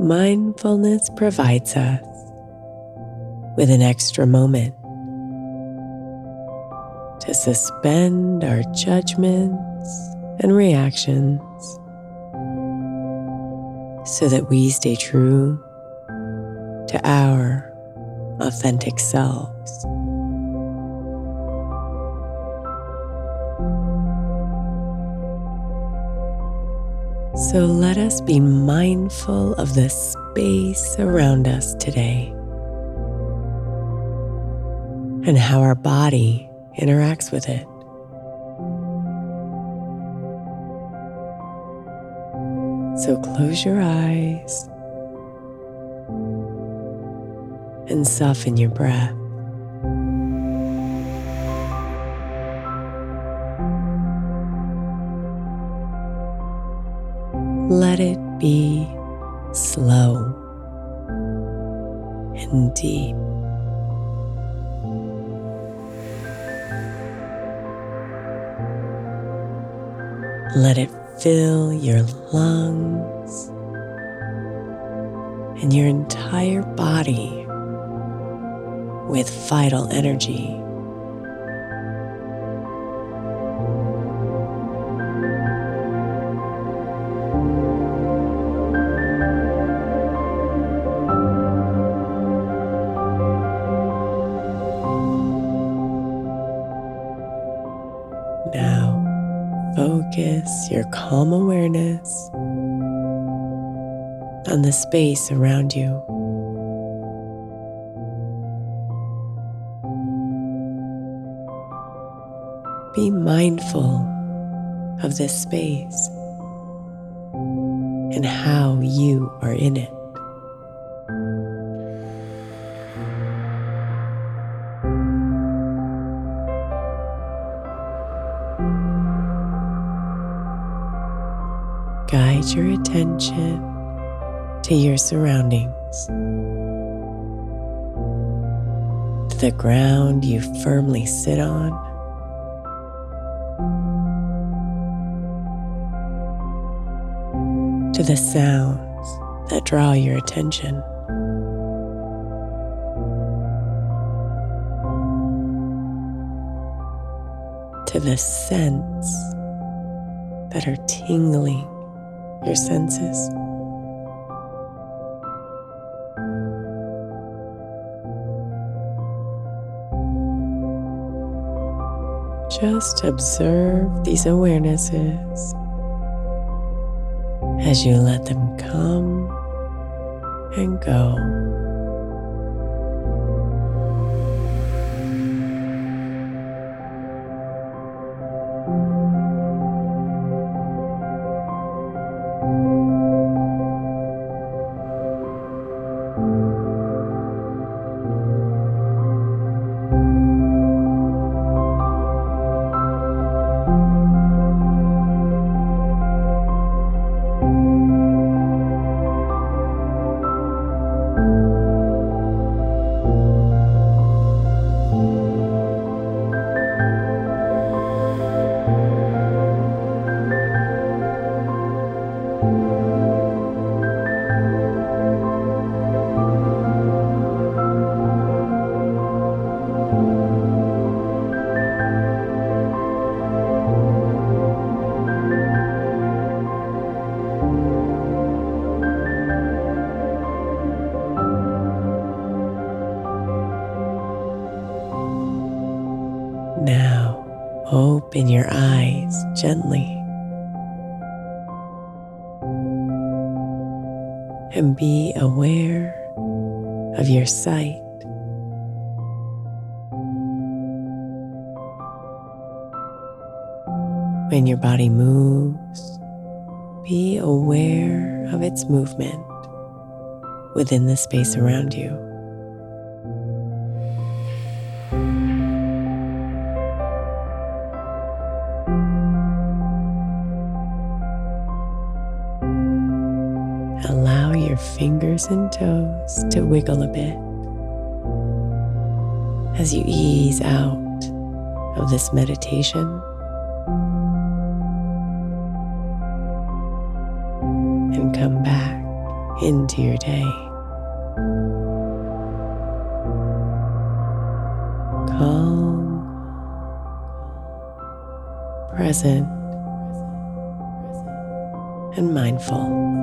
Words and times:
Mindfulness 0.00 1.10
provides 1.10 1.76
us 1.76 2.00
with 3.58 3.68
an 3.70 3.82
extra 3.82 4.26
moment 4.26 4.74
to 7.20 7.34
suspend 7.34 8.42
our 8.42 8.62
judgments 8.72 10.14
and 10.40 10.56
reactions 10.56 11.42
so 14.08 14.26
that 14.30 14.46
we 14.48 14.70
stay 14.70 14.96
true 14.96 15.62
to 16.88 17.00
our 17.04 17.70
authentic 18.40 18.98
selves. 18.98 19.84
So 27.34 27.64
let 27.64 27.96
us 27.96 28.20
be 28.20 28.40
mindful 28.40 29.54
of 29.54 29.74
the 29.74 29.88
space 29.88 30.96
around 30.98 31.46
us 31.46 31.74
today 31.74 32.32
and 35.26 35.38
how 35.38 35.60
our 35.60 35.76
body 35.76 36.50
interacts 36.78 37.30
with 37.30 37.48
it. 37.48 37.66
So 43.00 43.16
close 43.20 43.64
your 43.64 43.80
eyes 43.80 44.68
and 47.88 48.06
soften 48.06 48.56
your 48.56 48.70
breath. 48.70 49.19
Let 57.70 58.00
it 58.00 58.18
be 58.40 58.84
slow 59.52 60.16
and 62.34 62.74
deep. 62.74 63.14
Let 70.56 70.78
it 70.78 70.90
fill 71.20 71.72
your 71.72 72.02
lungs 72.32 73.50
and 75.62 75.72
your 75.72 75.86
entire 75.86 76.62
body 76.62 77.46
with 79.08 79.30
vital 79.48 79.86
energy. 79.92 80.60
Focus 99.76 100.70
your 100.70 100.84
calm 100.90 101.32
awareness 101.32 102.30
on 104.48 104.62
the 104.62 104.72
space 104.72 105.30
around 105.30 105.74
you. 105.74 106.02
Be 112.94 113.10
mindful 113.10 114.06
of 115.02 115.16
this 115.16 115.40
space 115.40 116.08
and 118.12 118.24
how 118.26 118.78
you 118.82 119.30
are 119.40 119.52
in 119.52 119.76
it. 119.76 119.99
Guide 132.10 132.44
your 132.46 132.66
attention 132.72 133.62
to 134.64 134.74
your 134.74 134.96
surroundings, 134.96 136.06
to 139.28 139.38
the 139.38 139.52
ground 139.56 140.24
you 140.24 140.40
firmly 140.64 141.06
sit 141.06 141.38
on. 141.38 141.70
To 147.94 148.02
the 148.02 148.16
sounds 148.16 149.50
that 149.50 149.64
draw 149.64 149.92
your 149.92 150.18
attention. 150.18 150.82
To 157.86 158.00
the 158.00 158.16
scents 158.16 159.12
that 160.52 160.66
are 160.66 160.76
tingling 160.88 161.69
your 162.44 162.56
senses. 162.56 163.30
Just 172.60 173.04
observe 173.04 174.04
these 174.04 174.24
awarenesses 174.26 175.54
as 177.62 177.86
you 177.86 177.94
let 177.96 178.26
them 178.26 178.56
come 178.58 179.28
and 180.56 180.80
go. 180.80 181.59
Open 248.10 248.26
your 248.26 248.46
eyes 248.50 249.24
gently 249.40 249.86
and 254.52 254.74
be 254.76 255.12
aware 255.14 255.94
of 256.98 257.08
your 257.08 257.24
sight. 257.24 257.80
When 264.32 264.44
your 264.48 264.58
body 264.58 264.88
moves, 264.88 266.00
be 266.82 267.16
aware 267.16 268.28
of 268.32 268.42
its 268.42 268.64
movement 268.64 269.24
within 270.56 270.86
the 270.86 270.96
space 270.96 271.36
around 271.36 271.74
you. 271.74 272.09
Fingers 285.20 285.26
and 285.26 285.52
toes 285.52 286.24
to 286.30 286.42
wiggle 286.42 286.82
a 286.82 286.88
bit 286.88 287.16
as 289.60 289.74
you 289.74 289.82
ease 289.86 290.40
out 290.40 290.76
of 291.76 291.90
this 291.90 292.12
meditation. 292.12 293.00
And 297.94 298.14
come 298.14 298.42
back 298.42 298.82
into 299.42 299.82
your 299.82 299.96
day. 299.98 300.24
Calm, 305.18 306.06
present, 308.74 309.26
and 311.96 312.14
mindful. 312.14 312.99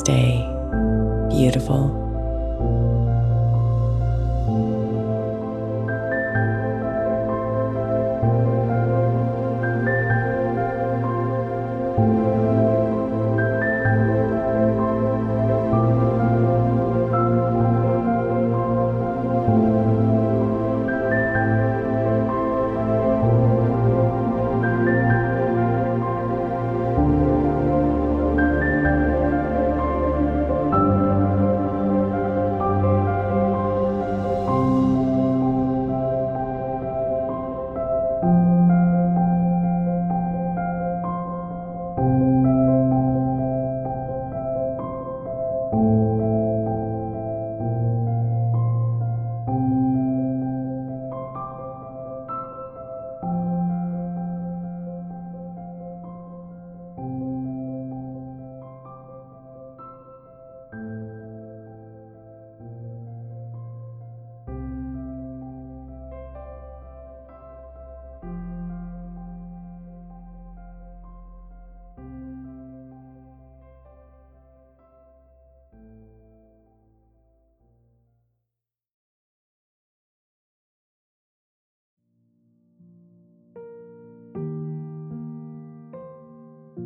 Namaste, 0.00 1.28
beautiful. 1.28 1.99